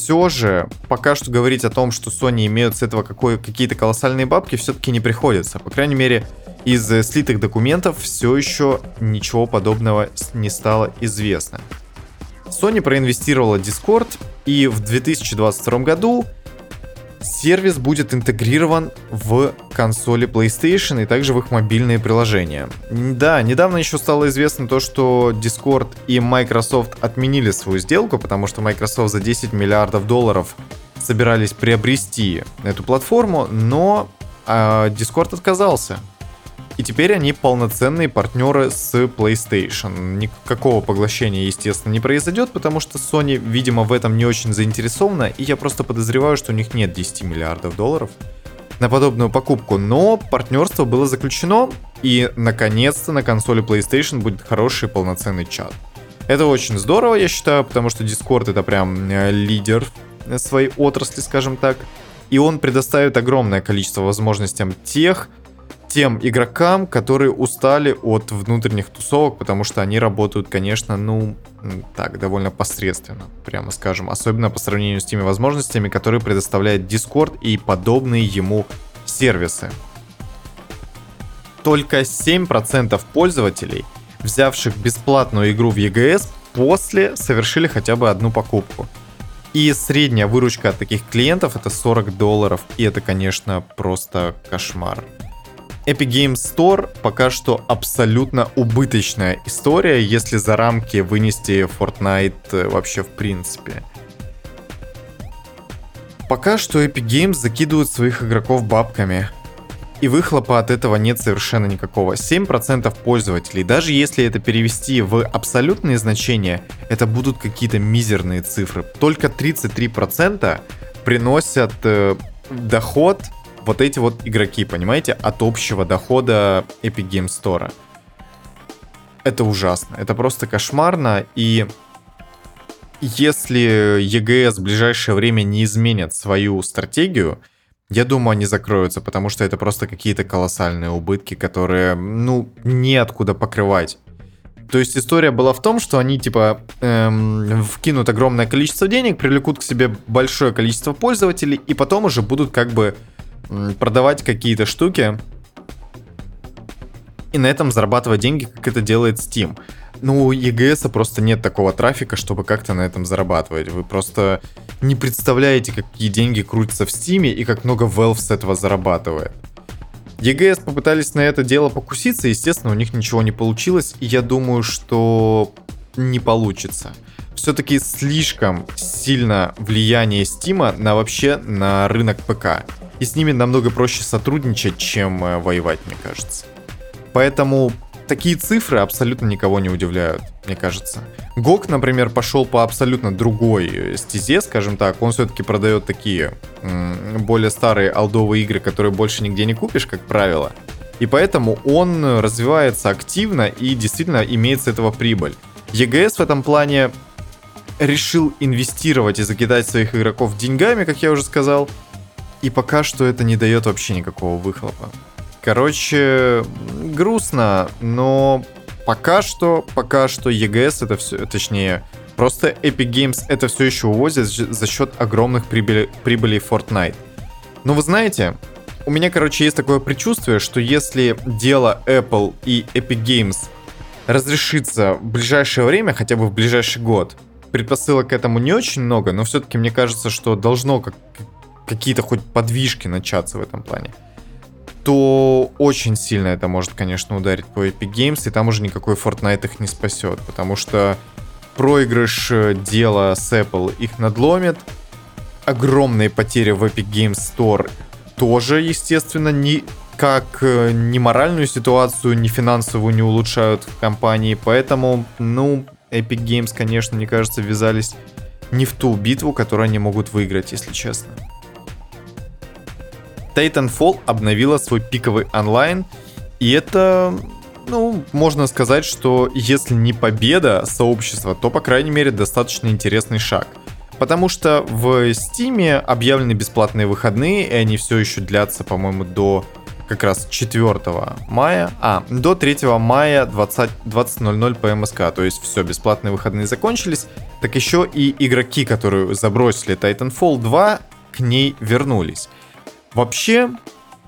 все 0.03 0.27
же 0.27 0.67
пока 0.89 1.15
что 1.15 1.31
говорить 1.31 1.63
о 1.63 1.69
том, 1.69 1.91
что 1.91 2.09
Sony 2.09 2.45
имеют 2.47 2.75
с 2.75 2.83
этого 2.83 3.03
какой, 3.03 3.39
какие-то 3.39 3.75
колоссальные 3.75 4.25
бабки, 4.25 4.57
все-таки 4.57 4.91
не 4.91 4.99
приходится. 4.99 5.59
По 5.59 5.69
крайней 5.69 5.95
мере, 5.95 6.27
из 6.65 6.91
э, 6.91 7.03
слитых 7.03 7.39
документов 7.39 7.99
все 8.01 8.35
еще 8.35 8.81
ничего 8.99 9.45
подобного 9.45 10.09
не 10.33 10.49
стало 10.49 10.93
известно. 10.99 11.61
Sony 12.47 12.81
проинвестировала 12.81 13.55
Discord, 13.55 14.19
и 14.45 14.67
в 14.67 14.81
2022 14.81 15.79
году 15.79 16.25
Сервис 17.23 17.77
будет 17.77 18.13
интегрирован 18.13 18.91
в 19.09 19.53
консоли 19.73 20.27
PlayStation 20.27 21.01
и 21.01 21.05
также 21.05 21.33
в 21.33 21.39
их 21.39 21.51
мобильные 21.51 21.99
приложения. 21.99 22.69
Да, 22.91 23.41
недавно 23.41 23.77
еще 23.77 23.97
стало 23.97 24.27
известно 24.27 24.67
то, 24.67 24.79
что 24.79 25.31
Discord 25.31 25.87
и 26.07 26.19
Microsoft 26.19 26.97
отменили 27.01 27.51
свою 27.51 27.79
сделку, 27.79 28.19
потому 28.19 28.47
что 28.47 28.61
Microsoft 28.61 29.11
за 29.11 29.19
10 29.19 29.53
миллиардов 29.53 30.05
долларов 30.05 30.55
собирались 31.01 31.53
приобрести 31.53 32.43
эту 32.63 32.83
платформу, 32.83 33.47
но 33.49 34.09
э, 34.45 34.89
Discord 34.89 35.33
отказался. 35.33 35.99
И 36.77 36.83
теперь 36.83 37.13
они 37.13 37.33
полноценные 37.33 38.09
партнеры 38.09 38.71
с 38.71 38.93
PlayStation. 38.93 40.15
Никакого 40.15 40.81
поглощения, 40.81 41.43
естественно, 41.43 41.91
не 41.91 41.99
произойдет, 41.99 42.51
потому 42.51 42.79
что 42.79 42.97
Sony, 42.97 43.35
видимо, 43.35 43.83
в 43.83 43.93
этом 43.93 44.17
не 44.17 44.25
очень 44.25 44.53
заинтересована, 44.53 45.31
и 45.37 45.43
я 45.43 45.55
просто 45.55 45.83
подозреваю, 45.83 46.35
что 46.35 46.51
у 46.51 46.55
них 46.55 46.73
нет 46.73 46.93
10 46.93 47.23
миллиардов 47.23 47.75
долларов 47.75 48.09
на 48.79 48.89
подобную 48.89 49.29
покупку. 49.29 49.77
Но 49.77 50.17
партнерство 50.17 50.85
было 50.85 51.05
заключено, 51.05 51.69
и 52.01 52.31
наконец-то 52.35 53.11
на 53.11 53.21
консоли 53.21 53.63
PlayStation 53.63 54.19
будет 54.19 54.41
хороший 54.41 54.89
полноценный 54.89 55.45
чат. 55.45 55.73
Это 56.27 56.45
очень 56.45 56.79
здорово, 56.79 57.15
я 57.15 57.27
считаю, 57.27 57.63
потому 57.63 57.89
что 57.89 58.03
Discord 58.03 58.49
это 58.49 58.63
прям 58.63 59.11
э, 59.11 59.29
лидер 59.31 59.85
своей 60.37 60.71
отрасли, 60.77 61.21
скажем 61.21 61.57
так. 61.57 61.77
И 62.29 62.37
он 62.37 62.59
предоставит 62.59 63.17
огромное 63.17 63.61
количество 63.61 64.01
возможностей 64.01 64.65
тех, 64.83 65.29
тем 65.93 66.17
игрокам, 66.19 66.87
которые 66.87 67.29
устали 67.29 67.95
от 68.01 68.31
внутренних 68.31 68.89
тусовок, 68.89 69.37
потому 69.37 69.63
что 69.63 69.81
они 69.81 69.99
работают, 69.99 70.47
конечно, 70.49 70.97
ну, 70.97 71.35
так, 71.95 72.17
довольно 72.17 72.49
посредственно, 72.49 73.25
прямо 73.45 73.69
скажем. 73.69 74.09
Особенно 74.09 74.49
по 74.49 74.57
сравнению 74.57 75.01
с 75.01 75.05
теми 75.05 75.21
возможностями, 75.21 75.89
которые 75.89 76.19
предоставляет 76.19 76.91
Discord 76.91 77.39
и 77.41 77.57
подобные 77.57 78.25
ему 78.25 78.65
сервисы. 79.05 79.69
Только 81.61 82.01
7% 82.01 82.99
пользователей, 83.13 83.85
взявших 84.21 84.75
бесплатную 84.75 85.51
игру 85.51 85.69
в 85.69 85.77
EGS, 85.77 86.27
после 86.53 87.15
совершили 87.15 87.67
хотя 87.67 87.95
бы 87.95 88.09
одну 88.09 88.31
покупку. 88.31 88.87
И 89.53 89.71
средняя 89.73 90.25
выручка 90.25 90.69
от 90.69 90.79
таких 90.79 91.07
клиентов 91.07 91.55
это 91.55 91.69
40 91.69 92.17
долларов. 92.17 92.61
И 92.77 92.83
это, 92.83 92.99
конечно, 92.99 93.63
просто 93.77 94.33
кошмар. 94.49 95.03
Epic 95.85 96.07
Games 96.07 96.35
Store 96.35 96.89
пока 97.01 97.29
что 97.29 97.63
абсолютно 97.67 98.49
убыточная 98.55 99.39
история, 99.45 100.01
если 100.01 100.37
за 100.37 100.55
рамки 100.55 100.97
вынести 100.97 101.67
Fortnite 101.67 102.33
э, 102.51 102.69
вообще 102.69 103.03
в 103.03 103.09
принципе. 103.09 103.83
Пока 106.29 106.57
что 106.57 106.83
Epic 106.83 107.05
Games 107.05 107.33
закидывают 107.33 107.89
своих 107.89 108.23
игроков 108.23 108.63
бабками. 108.63 109.29
И 109.99 110.07
выхлопа 110.07 110.59
от 110.59 110.69
этого 110.69 110.95
нет 110.97 111.21
совершенно 111.21 111.65
никакого. 111.65 112.13
7% 112.13 112.93
пользователей, 113.03 113.63
даже 113.63 113.93
если 113.93 114.25
это 114.25 114.39
перевести 114.39 115.01
в 115.01 115.25
абсолютные 115.25 115.97
значения, 115.97 116.61
это 116.89 117.07
будут 117.07 117.37
какие-то 117.37 117.79
мизерные 117.79 118.41
цифры. 118.41 118.83
Только 118.99 119.27
33% 119.27 120.59
приносят 121.05 121.73
э, 121.83 122.15
доход 122.49 123.21
вот 123.65 123.81
эти 123.81 123.99
вот 123.99 124.21
игроки, 124.25 124.65
понимаете, 124.65 125.13
от 125.13 125.41
общего 125.41 125.85
дохода 125.85 126.65
Epic 126.81 127.09
Game 127.09 127.27
Store. 127.27 127.71
Это 129.23 129.43
ужасно, 129.43 129.95
это 129.95 130.15
просто 130.15 130.47
кошмарно, 130.47 131.25
и 131.35 131.65
если 133.01 134.01
EGS 134.01 134.59
в 134.59 134.63
ближайшее 134.63 135.15
время 135.15 135.43
не 135.43 135.63
изменят 135.63 136.13
свою 136.13 136.61
стратегию, 136.61 137.39
я 137.89 138.05
думаю, 138.05 138.33
они 138.33 138.45
закроются, 138.45 139.01
потому 139.01 139.29
что 139.29 139.43
это 139.43 139.57
просто 139.57 139.87
какие-то 139.87 140.23
колоссальные 140.23 140.89
убытки, 140.89 141.35
которые, 141.35 141.95
ну, 141.95 142.49
неоткуда 142.63 143.33
покрывать. 143.33 143.97
То 144.71 144.79
есть 144.79 144.97
история 144.97 145.31
была 145.31 145.53
в 145.53 145.61
том, 145.61 145.79
что 145.79 145.99
они 145.99 146.17
типа 146.17 146.61
эм, 146.81 147.63
вкинут 147.63 148.09
огромное 148.09 148.47
количество 148.47 148.87
денег, 148.87 149.19
привлекут 149.19 149.59
к 149.59 149.63
себе 149.63 149.95
большое 150.07 150.51
количество 150.51 150.93
пользователей, 150.93 151.61
и 151.67 151.73
потом 151.73 152.05
уже 152.05 152.21
будут 152.21 152.51
как 152.51 152.71
бы 152.71 152.95
продавать 153.79 154.23
какие-то 154.23 154.65
штуки 154.65 155.17
и 157.31 157.37
на 157.37 157.47
этом 157.47 157.71
зарабатывать 157.71 158.21
деньги, 158.21 158.45
как 158.45 158.67
это 158.67 158.81
делает 158.81 159.17
Steam. 159.17 159.57
Ну, 160.01 160.25
у 160.25 160.33
EGS 160.33 160.89
просто 160.89 161.21
нет 161.21 161.41
такого 161.41 161.71
трафика, 161.73 162.15
чтобы 162.15 162.43
как-то 162.43 162.73
на 162.73 162.81
этом 162.81 163.05
зарабатывать. 163.05 163.69
Вы 163.69 163.83
просто 163.83 164.41
не 164.81 164.95
представляете, 164.95 165.71
какие 165.71 166.09
деньги 166.09 166.41
крутятся 166.41 166.85
в 166.85 166.89
Steam 166.89 167.25
и 167.27 167.43
как 167.45 167.63
много 167.63 167.85
Valve 167.85 168.17
с 168.17 168.29
этого 168.29 168.55
зарабатывает. 168.55 169.31
EGS 170.19 170.63
попытались 170.63 171.15
на 171.15 171.21
это 171.21 171.43
дело 171.43 171.69
покуситься, 171.69 172.27
естественно, 172.27 172.71
у 172.71 172.75
них 172.75 172.93
ничего 172.93 173.21
не 173.21 173.31
получилось, 173.31 173.95
и 173.99 174.05
я 174.05 174.21
думаю, 174.21 174.63
что 174.63 175.53
не 175.95 176.19
получится. 176.19 176.93
Все-таки 177.35 177.79
слишком 177.79 178.65
сильно 178.75 179.53
влияние 179.57 180.23
Стима 180.23 180.73
на 180.77 180.95
вообще 180.95 181.37
на 181.37 181.87
рынок 181.87 182.17
ПК. 182.17 182.65
И 183.03 183.05
с 183.05 183.17
ними 183.17 183.33
намного 183.33 183.69
проще 183.69 184.01
сотрудничать, 184.01 184.77
чем 184.77 185.25
э, 185.25 185.37
воевать, 185.37 185.79
мне 185.85 185.97
кажется. 186.01 186.45
Поэтому 187.11 187.73
такие 188.07 188.37
цифры 188.37 188.79
абсолютно 188.79 189.25
никого 189.25 189.59
не 189.59 189.67
удивляют, 189.67 190.21
мне 190.45 190.55
кажется. 190.55 191.03
ГОК, 191.35 191.67
например, 191.67 192.09
пошел 192.09 192.45
по 192.45 192.63
абсолютно 192.63 193.13
другой 193.13 193.67
э, 193.67 193.97
стезе, 193.97 194.39
скажем 194.39 194.77
так. 194.77 195.01
Он 195.01 195.11
все-таки 195.11 195.43
продает 195.43 195.83
такие 195.83 196.35
более 197.19 197.49
старые 197.49 197.89
алдовые 197.89 198.45
игры, 198.45 198.61
которые 198.61 198.93
больше 198.93 199.21
нигде 199.21 199.43
не 199.43 199.53
купишь, 199.53 199.85
как 199.85 199.99
правило. 200.07 200.53
И 201.01 201.05
поэтому 201.05 201.59
он 201.65 202.19
развивается 202.21 202.89
активно 202.89 203.47
и 203.47 203.75
действительно 203.75 204.23
имеет 204.23 204.61
с 204.61 204.67
этого 204.67 204.91
прибыль. 204.91 205.35
EGS 205.73 206.19
в 206.19 206.21
этом 206.21 206.41
плане 206.41 206.89
решил 207.79 208.33
инвестировать 208.39 209.19
и 209.19 209.23
закидать 209.23 209.67
своих 209.67 209.93
игроков 209.93 210.37
деньгами, 210.37 210.85
как 210.85 211.01
я 211.01 211.11
уже 211.11 211.23
сказал, 211.23 211.67
и 212.43 212.49
пока 212.49 212.83
что 212.83 213.05
это 213.05 213.23
не 213.23 213.37
дает 213.37 213.65
вообще 213.65 213.95
никакого 213.95 214.37
выхлопа. 214.37 214.89
Короче, 215.41 216.43
грустно, 216.93 217.69
но 217.81 218.45
пока 218.85 219.21
что, 219.21 219.65
пока 219.73 220.07
что 220.07 220.29
EGS 220.29 220.83
это 220.83 220.97
все, 220.97 221.25
точнее, 221.25 221.83
просто 222.17 222.49
Epic 222.61 222.91
Games 222.91 223.23
это 223.29 223.47
все 223.47 223.63
еще 223.63 223.87
увозит 223.87 224.27
за 224.27 224.67
счет 224.67 224.93
огромных 224.99 225.45
прибыли, 225.45 225.89
прибылей 226.03 226.39
Fortnite. 226.39 226.95
Но 227.63 227.73
вы 227.73 227.81
знаете, 227.81 228.35
у 228.85 228.91
меня, 228.91 229.09
короче, 229.09 229.45
есть 229.45 229.55
такое 229.55 229.79
предчувствие, 229.79 230.39
что 230.39 230.59
если 230.59 231.17
дело 231.25 231.81
Apple 231.85 232.33
и 232.45 232.65
Epic 232.73 233.03
Games 233.03 233.37
разрешится 234.05 234.95
в 234.95 235.05
ближайшее 235.05 235.65
время, 235.65 235.93
хотя 235.93 236.17
бы 236.17 236.27
в 236.27 236.33
ближайший 236.33 236.81
год, 236.81 237.15
предпосылок 237.53 238.09
к 238.09 238.13
этому 238.13 238.39
не 238.39 238.51
очень 238.51 238.81
много, 238.81 239.13
но 239.13 239.23
все-таки 239.23 239.57
мне 239.57 239.71
кажется, 239.71 240.09
что 240.09 240.35
должно 240.35 240.81
как, 240.81 240.95
какие-то 241.67 242.01
хоть 242.01 242.21
подвижки 242.21 242.87
начаться 242.87 243.37
в 243.37 243.41
этом 243.41 243.63
плане 243.63 243.93
то 244.83 245.51
очень 245.57 245.95
сильно 245.95 246.27
это 246.27 246.47
может, 246.47 246.73
конечно, 246.73 247.15
ударить 247.15 247.45
по 247.45 247.65
Epic 247.65 247.93
Games, 247.93 248.27
и 248.27 248.31
там 248.31 248.49
уже 248.49 248.61
никакой 248.61 248.95
Fortnite 248.95 249.45
их 249.45 249.59
не 249.59 249.67
спасет, 249.67 250.19
потому 250.21 250.55
что 250.55 250.97
проигрыш 251.55 252.31
э, 252.31 252.53
дела 252.53 253.15
с 253.15 253.31
Apple 253.31 253.73
их 253.79 253.97
надломит, 253.99 254.57
огромные 255.45 256.09
потери 256.09 256.51
в 256.51 256.63
Epic 256.63 256.85
Games 256.89 257.17
Store 257.17 257.69
тоже, 258.17 258.61
естественно, 258.61 259.29
ни 259.29 259.63
как 259.95 260.39
э, 260.41 260.71
ни 260.71 260.97
моральную 260.97 261.47
ситуацию, 261.47 262.19
ни 262.19 262.27
финансовую 262.27 262.93
не 262.93 263.01
улучшают 263.01 263.63
в 263.63 263.79
компании, 263.79 264.35
поэтому, 264.35 265.05
ну, 265.19 265.65
Epic 265.91 266.25
Games, 266.25 266.53
конечно, 266.55 266.97
мне 266.97 267.07
кажется, 267.07 267.41
ввязались 267.41 267.95
не 268.51 268.65
в 268.65 268.73
ту 268.73 268.95
битву, 268.95 269.33
которую 269.33 269.65
они 269.65 269.79
могут 269.79 270.11
выиграть, 270.11 270.51
если 270.51 270.73
честно. 270.73 271.13
Titanfall 273.35 273.99
обновила 274.05 274.57
свой 274.57 274.81
пиковый 274.81 275.27
онлайн, 275.33 275.85
и 276.39 276.51
это, 276.51 277.13
ну, 277.67 278.03
можно 278.11 278.47
сказать, 278.47 278.85
что 278.85 279.29
если 279.33 279.73
не 279.73 279.93
победа 279.93 280.65
сообщества, 280.65 281.35
то, 281.35 281.49
по 281.49 281.61
крайней 281.61 281.91
мере, 281.91 282.11
достаточно 282.11 282.67
интересный 282.67 283.19
шаг. 283.19 283.47
Потому 283.99 284.27
что 284.27 284.65
в 284.67 285.11
Steam 285.11 285.77
объявлены 285.77 286.33
бесплатные 286.33 286.87
выходные, 286.87 287.47
и 287.47 287.53
они 287.53 287.77
все 287.77 287.97
еще 287.97 288.21
длятся, 288.21 288.63
по-моему, 288.63 289.05
до 289.05 289.45
как 289.87 290.03
раз 290.03 290.27
4 290.29 290.79
мая, 291.27 291.71
а, 291.79 292.03
до 292.09 292.35
3 292.35 292.77
мая 292.79 293.25
20.00 293.25 293.69
20 293.85 294.57
по 294.59 294.75
МСК, 294.75 295.13
то 295.13 295.23
есть 295.23 295.41
все, 295.41 295.63
бесплатные 295.63 296.11
выходные 296.11 296.47
закончились, 296.47 297.05
так 297.41 297.55
еще 297.55 297.87
и 297.91 298.15
игроки, 298.19 298.65
которые 298.65 299.13
забросили 299.13 299.77
Titanfall 299.77 300.39
2, 300.39 300.79
к 301.11 301.19
ней 301.19 301.55
вернулись. 301.59 302.29
Вообще, 302.93 303.49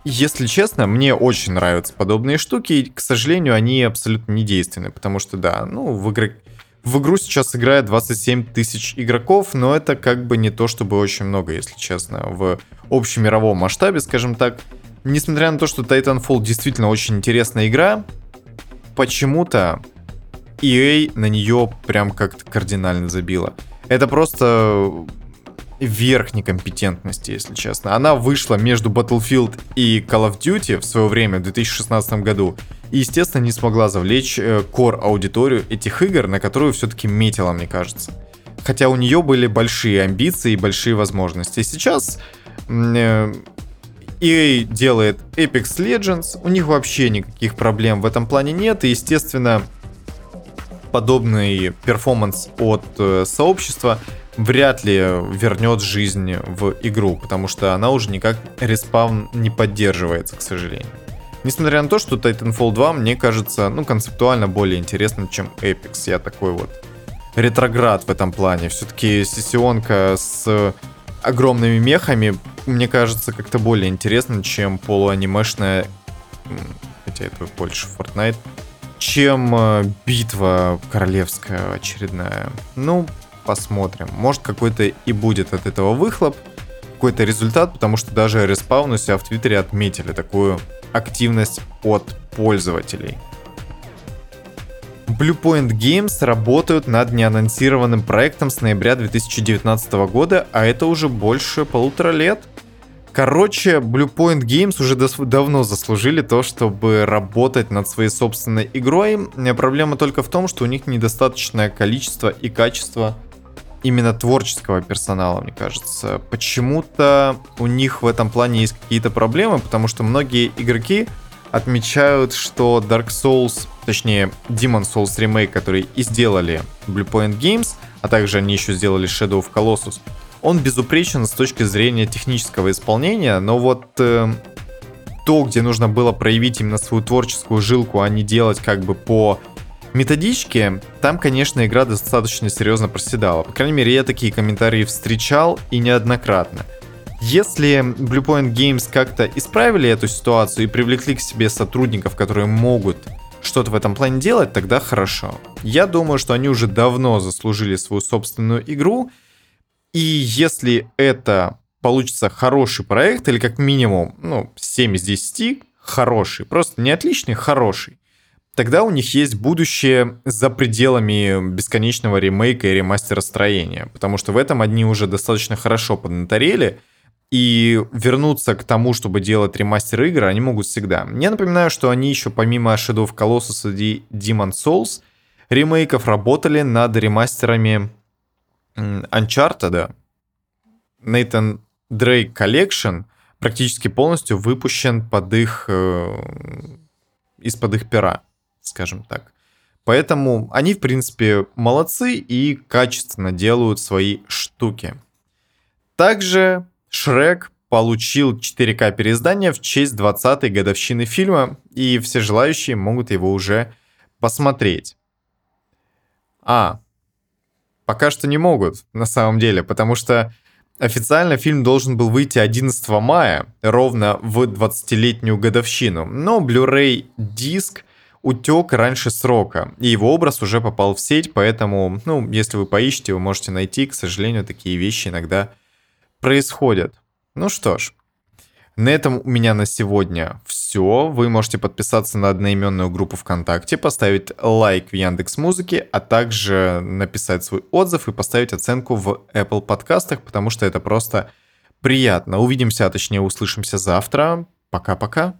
если 0.03 0.45
честно, 0.45 0.85
мне 0.85 1.13
очень 1.15 1.53
нравятся 1.53 1.93
подобные 1.93 2.37
штуки, 2.37 2.73
и, 2.73 2.89
к 2.89 2.99
сожалению, 2.99 3.55
они 3.55 3.81
абсолютно 3.83 4.31
не 4.33 4.43
действенны, 4.43 4.91
потому 4.91 5.19
что, 5.19 5.37
да, 5.37 5.65
ну, 5.65 5.93
в, 5.93 6.11
игры... 6.11 6.37
в 6.83 6.99
игру 6.99 7.17
сейчас 7.17 7.55
играет 7.55 7.85
27 7.85 8.45
тысяч 8.45 8.93
игроков, 8.97 9.53
но 9.53 9.75
это 9.75 9.95
как 9.95 10.27
бы 10.27 10.37
не 10.37 10.51
то, 10.51 10.67
чтобы 10.67 10.99
очень 10.99 11.25
много, 11.25 11.53
если 11.53 11.75
честно, 11.75 12.23
в 12.29 12.59
общемировом 12.89 13.57
масштабе, 13.57 13.99
скажем 13.99 14.35
так. 14.35 14.59
Несмотря 15.03 15.51
на 15.51 15.57
то, 15.57 15.67
что 15.67 15.81
Titanfall 15.81 16.41
действительно 16.43 16.89
очень 16.89 17.17
интересная 17.17 17.67
игра, 17.67 18.03
почему-то 18.95 19.81
EA 20.61 21.11
на 21.15 21.29
нее 21.29 21.71
прям 21.85 22.11
как-то 22.11 22.45
кардинально 22.45 23.09
забила. 23.09 23.53
Это 23.87 24.07
просто 24.07 25.05
верх 25.79 26.33
некомпетентности, 26.33 27.31
если 27.31 27.53
честно. 27.53 27.95
Она 27.95 28.15
вышла 28.15 28.55
между 28.55 28.89
Battlefield 28.89 29.59
и 29.75 30.05
Call 30.07 30.31
of 30.31 30.39
Duty 30.39 30.79
в 30.79 30.85
свое 30.85 31.07
время, 31.07 31.39
в 31.39 31.43
2016 31.43 32.13
году, 32.23 32.55
и, 32.91 32.99
естественно, 32.99 33.43
не 33.43 33.51
смогла 33.51 33.89
завлечь 33.89 34.39
э, 34.39 34.63
core 34.71 34.99
аудиторию 34.99 35.65
этих 35.69 36.01
игр, 36.01 36.27
на 36.27 36.39
которую 36.39 36.73
все-таки 36.73 37.07
метила, 37.07 37.51
мне 37.51 37.67
кажется. 37.67 38.13
Хотя 38.63 38.89
у 38.89 38.95
нее 38.95 39.21
были 39.21 39.47
большие 39.47 40.01
амбиции 40.01 40.53
и 40.53 40.55
большие 40.55 40.95
возможности. 40.95 41.61
Сейчас 41.61 42.19
э, 42.67 43.33
EA 44.21 44.63
делает 44.63 45.19
Apex 45.35 45.77
Legends, 45.77 46.39
у 46.43 46.49
них 46.49 46.67
вообще 46.67 47.09
никаких 47.09 47.55
проблем 47.55 48.01
в 48.01 48.05
этом 48.05 48.27
плане 48.27 48.53
нет, 48.53 48.83
и, 48.83 48.89
естественно, 48.89 49.61
подобный 50.91 51.73
перформанс 51.85 52.49
от 52.57 52.85
э, 52.99 53.25
сообщества 53.27 53.99
вряд 54.37 54.83
ли 54.83 54.97
вернет 54.97 55.81
жизнь 55.81 56.35
в 56.35 56.75
игру, 56.81 57.17
потому 57.17 57.47
что 57.47 57.73
она 57.73 57.89
уже 57.89 58.09
никак 58.09 58.37
Respawn 58.59 59.29
не 59.33 59.49
поддерживается, 59.49 60.35
к 60.35 60.41
сожалению. 60.41 60.91
Несмотря 61.43 61.81
на 61.81 61.89
то, 61.89 61.99
что 61.99 62.15
Titanfall 62.15 62.73
2 62.73 62.93
мне 62.93 63.15
кажется, 63.15 63.69
ну, 63.69 63.85
концептуально 63.85 64.47
более 64.47 64.79
интересным, 64.79 65.29
чем 65.29 65.51
Apex. 65.57 66.09
Я 66.09 66.17
такой 66.17 66.51
вот 66.51 66.83
ретроград 67.35 68.03
в 68.05 68.09
этом 68.09 68.31
плане. 68.31 68.69
Все-таки 68.69 69.23
сессионка 69.23 70.15
с 70.17 70.73
огромными 71.21 71.77
мехами, 71.77 72.35
мне 72.65 72.87
кажется, 72.87 73.31
как-то 73.31 73.59
более 73.59 73.89
интересно, 73.89 74.43
чем 74.43 74.77
полуанимешная, 74.77 75.85
хотя 77.05 77.25
это 77.25 77.45
больше 77.57 77.87
Fortnite, 77.95 78.37
чем 78.97 79.53
э, 79.55 79.83
битва 80.05 80.79
королевская 80.91 81.73
очередная. 81.73 82.49
Ну, 82.75 83.05
посмотрим. 83.45 84.07
Может 84.17 84.41
какой-то 84.41 84.83
и 84.83 85.11
будет 85.13 85.53
от 85.53 85.65
этого 85.65 85.93
выхлоп, 85.93 86.35
какой-то 86.93 87.23
результат, 87.23 87.73
потому 87.73 87.97
что 87.97 88.13
даже 88.13 88.45
Respawn 88.45 88.93
у 88.93 88.97
себя 88.97 89.17
в 89.17 89.23
Твиттере 89.23 89.59
отметили 89.59 90.11
такую 90.11 90.59
активность 90.93 91.61
от 91.83 92.15
пользователей. 92.35 93.17
Bluepoint 95.07 95.69
Games 95.69 96.25
работают 96.25 96.87
над 96.87 97.11
неанонсированным 97.11 98.01
проектом 98.01 98.49
с 98.49 98.59
ноября 98.61 98.95
2019 98.95 99.93
года, 100.09 100.47
а 100.51 100.65
это 100.65 100.87
уже 100.87 101.07
больше 101.07 101.63
полутора 101.63 102.11
лет. 102.11 102.41
Короче, 103.13 103.77
Bluepoint 103.77 104.41
Games 104.41 104.81
уже 104.81 104.95
давно 104.95 105.63
заслужили 105.63 106.21
то, 106.21 106.43
чтобы 106.43 107.05
работать 107.05 107.71
над 107.71 107.87
своей 107.87 108.09
собственной 108.09 108.69
игрой. 108.73 109.29
Проблема 109.55 109.95
только 109.95 110.21
в 110.21 110.27
том, 110.27 110.49
что 110.49 110.65
у 110.65 110.67
них 110.67 110.85
недостаточное 110.85 111.69
количество 111.69 112.27
и 112.27 112.49
качество 112.49 113.15
именно 113.85 114.13
творческого 114.13 114.81
персонала, 114.81 115.41
мне 115.41 115.53
кажется. 115.53 116.19
Почему-то 116.31 117.37
у 117.59 117.67
них 117.67 118.01
в 118.01 118.07
этом 118.07 118.31
плане 118.31 118.61
есть 118.61 118.73
какие-то 118.73 119.11
проблемы, 119.11 119.59
потому 119.59 119.87
что 119.87 120.01
многие 120.01 120.51
игроки 120.57 121.07
отмечают, 121.51 122.33
что 122.33 122.83
Dark 122.85 123.09
Souls, 123.09 123.67
точнее 123.85 124.31
Demon 124.49 124.81
Souls 124.81 125.15
Remake, 125.19 125.47
который 125.47 125.87
и 125.95 126.01
сделали 126.01 126.63
Bluepoint 126.87 127.39
Games, 127.39 127.75
а 128.01 128.07
также 128.07 128.39
они 128.39 128.53
еще 128.53 128.73
сделали 128.73 129.07
Shadow 129.07 129.39
of 129.39 129.45
Colossus, 129.53 129.99
он 130.41 130.57
безупречен 130.59 131.27
с 131.27 131.31
точки 131.31 131.61
зрения 131.61 132.07
технического 132.07 132.71
исполнения, 132.71 133.39
но 133.39 133.59
вот 133.59 133.85
э, 133.99 134.33
то, 135.27 135.43
где 135.43 135.61
нужно 135.61 135.87
было 135.87 136.11
проявить 136.11 136.59
именно 136.59 136.77
свою 136.77 137.03
творческую 137.03 137.61
жилку, 137.61 138.01
а 138.01 138.09
не 138.09 138.23
делать 138.23 138.59
как 138.59 138.83
бы 138.83 138.95
по 138.95 139.39
методичке, 139.95 140.81
там, 141.01 141.17
конечно, 141.17 141.65
игра 141.65 141.85
достаточно 141.85 142.49
серьезно 142.49 142.87
проседала. 142.87 143.43
По 143.43 143.51
крайней 143.51 143.73
мере, 143.73 143.93
я 143.93 144.03
такие 144.03 144.31
комментарии 144.31 144.83
встречал 144.83 145.59
и 145.71 145.79
неоднократно. 145.79 146.65
Если 147.21 147.79
Bluepoint 147.79 148.53
Games 148.53 148.87
как-то 148.91 149.25
исправили 149.35 149.89
эту 149.89 150.07
ситуацию 150.07 150.65
и 150.65 150.67
привлекли 150.67 151.15
к 151.15 151.21
себе 151.21 151.49
сотрудников, 151.49 152.15
которые 152.15 152.45
могут 152.45 152.97
что-то 153.41 153.71
в 153.71 153.75
этом 153.75 153.95
плане 153.95 154.19
делать, 154.19 154.53
тогда 154.53 154.79
хорошо. 154.79 155.39
Я 155.63 155.87
думаю, 155.87 156.19
что 156.19 156.33
они 156.33 156.49
уже 156.49 156.67
давно 156.67 157.19
заслужили 157.19 157.75
свою 157.75 158.01
собственную 158.01 158.63
игру, 158.71 159.11
и 159.93 159.99
если 159.99 160.89
это 160.97 161.59
получится 161.81 162.29
хороший 162.29 162.83
проект, 162.83 163.27
или 163.27 163.39
как 163.39 163.59
минимум, 163.59 164.15
ну, 164.21 164.51
7 164.55 164.95
из 164.95 165.03
10, 165.03 165.63
хороший. 165.79 166.45
Просто 166.45 166.81
не 166.81 166.91
отличный, 166.91 167.35
хороший. 167.35 167.99
Тогда 168.55 168.83
у 168.83 168.89
них 168.89 169.13
есть 169.13 169.35
будущее 169.35 170.21
за 170.23 170.49
пределами 170.49 171.53
бесконечного 171.53 172.17
ремейка 172.17 172.67
и 172.67 172.73
ремастеростроения. 172.73 173.89
Потому 173.93 174.17
что 174.17 174.31
в 174.31 174.37
этом 174.37 174.61
одни 174.61 174.85
уже 174.85 175.07
достаточно 175.07 175.57
хорошо 175.57 175.97
поднаторели. 175.97 176.79
И 177.31 177.81
вернуться 177.91 178.55
к 178.55 178.63
тому, 178.63 178.93
чтобы 178.93 179.19
делать 179.19 179.57
ремастер 179.57 180.03
игры, 180.03 180.27
они 180.27 180.39
могут 180.39 180.67
всегда. 180.67 181.07
Я 181.19 181.31
напоминаю, 181.31 181.69
что 181.69 181.89
они 181.89 182.09
еще 182.09 182.29
помимо 182.29 182.73
Shadow 182.75 183.05
of 183.05 183.15
Colossus 183.15 183.75
и 183.75 184.03
Demon 184.09 184.51
Souls 184.51 185.01
ремейков 185.49 186.07
работали 186.07 186.61
над 186.61 186.95
ремастерами 186.95 187.89
Uncharted. 188.77 189.91
Nathan 191.03 191.59
Drake 191.91 192.33
Collection 192.33 193.03
практически 193.39 193.89
полностью 193.89 194.37
выпущен 194.37 195.07
под 195.07 195.33
их, 195.33 195.65
э, 195.67 196.15
из-под 197.39 197.75
их 197.75 197.89
пера, 197.89 198.21
скажем 198.65 199.03
так. 199.03 199.31
Поэтому 199.85 200.49
они, 200.51 200.73
в 200.73 200.79
принципе, 200.79 201.45
молодцы 201.55 202.15
и 202.15 202.55
качественно 202.55 203.31
делают 203.31 203.79
свои 203.79 204.19
штуки. 204.27 204.95
Также 205.95 206.67
Шрек 206.89 207.51
получил 207.69 208.37
4К 208.37 208.95
переиздание 208.95 209.51
в 209.51 209.61
честь 209.61 209.93
20-й 209.95 210.49
годовщины 210.49 211.05
фильма, 211.05 211.57
и 211.73 211.99
все 211.99 212.19
желающие 212.19 212.75
могут 212.75 213.11
его 213.11 213.31
уже 213.31 213.73
посмотреть. 214.19 214.97
А, 216.41 216.79
пока 217.85 218.11
что 218.11 218.27
не 218.27 218.37
могут, 218.37 218.85
на 218.93 219.05
самом 219.05 219.39
деле, 219.39 219.63
потому 219.63 219.95
что 219.95 220.33
официально 220.79 221.37
фильм 221.37 221.63
должен 221.63 221.95
был 221.95 222.09
выйти 222.09 222.39
11 222.39 222.87
мая, 223.01 223.45
ровно 223.61 224.19
в 224.21 224.43
20-летнюю 224.43 225.37
годовщину, 225.37 226.05
но 226.05 226.39
Blu-ray 226.39 227.05
диск 227.17 227.84
утек 228.25 228.73
раньше 228.73 229.11
срока, 229.11 229.75
и 229.77 229.87
его 229.87 230.11
образ 230.11 230.41
уже 230.41 230.59
попал 230.59 230.95
в 230.95 230.99
сеть, 230.99 231.31
поэтому, 231.31 232.01
ну, 232.05 232.27
если 232.31 232.57
вы 232.57 232.65
поищете, 232.65 233.13
вы 233.13 233.19
можете 233.19 233.51
найти, 233.51 233.85
к 233.85 233.93
сожалению, 233.93 234.43
такие 234.43 234.77
вещи 234.77 235.09
иногда 235.09 235.51
происходят. 236.21 236.95
Ну 237.35 237.49
что 237.49 237.77
ж, 237.77 237.93
на 238.75 238.89
этом 238.89 239.21
у 239.23 239.29
меня 239.29 239.53
на 239.53 239.67
сегодня 239.67 240.41
все. 240.47 241.07
Вы 241.07 241.29
можете 241.29 241.59
подписаться 241.59 242.17
на 242.17 242.29
одноименную 242.29 242.89
группу 242.89 243.15
ВКонтакте, 243.15 243.77
поставить 243.77 244.31
лайк 244.41 244.89
в 244.89 244.93
Яндекс 244.93 245.37
Музыке, 245.37 245.87
а 245.91 245.99
также 245.99 246.81
написать 246.81 247.43
свой 247.43 247.63
отзыв 247.69 248.07
и 248.07 248.11
поставить 248.11 248.53
оценку 248.53 248.95
в 248.95 249.21
Apple 249.35 249.61
подкастах, 249.61 250.23
потому 250.23 250.49
что 250.49 250.65
это 250.65 250.79
просто 250.79 251.29
приятно. 251.79 252.39
Увидимся, 252.39 252.87
а 252.87 252.89
точнее 252.89 253.21
услышимся 253.21 253.77
завтра. 253.77 254.47
Пока-пока. 254.71 255.35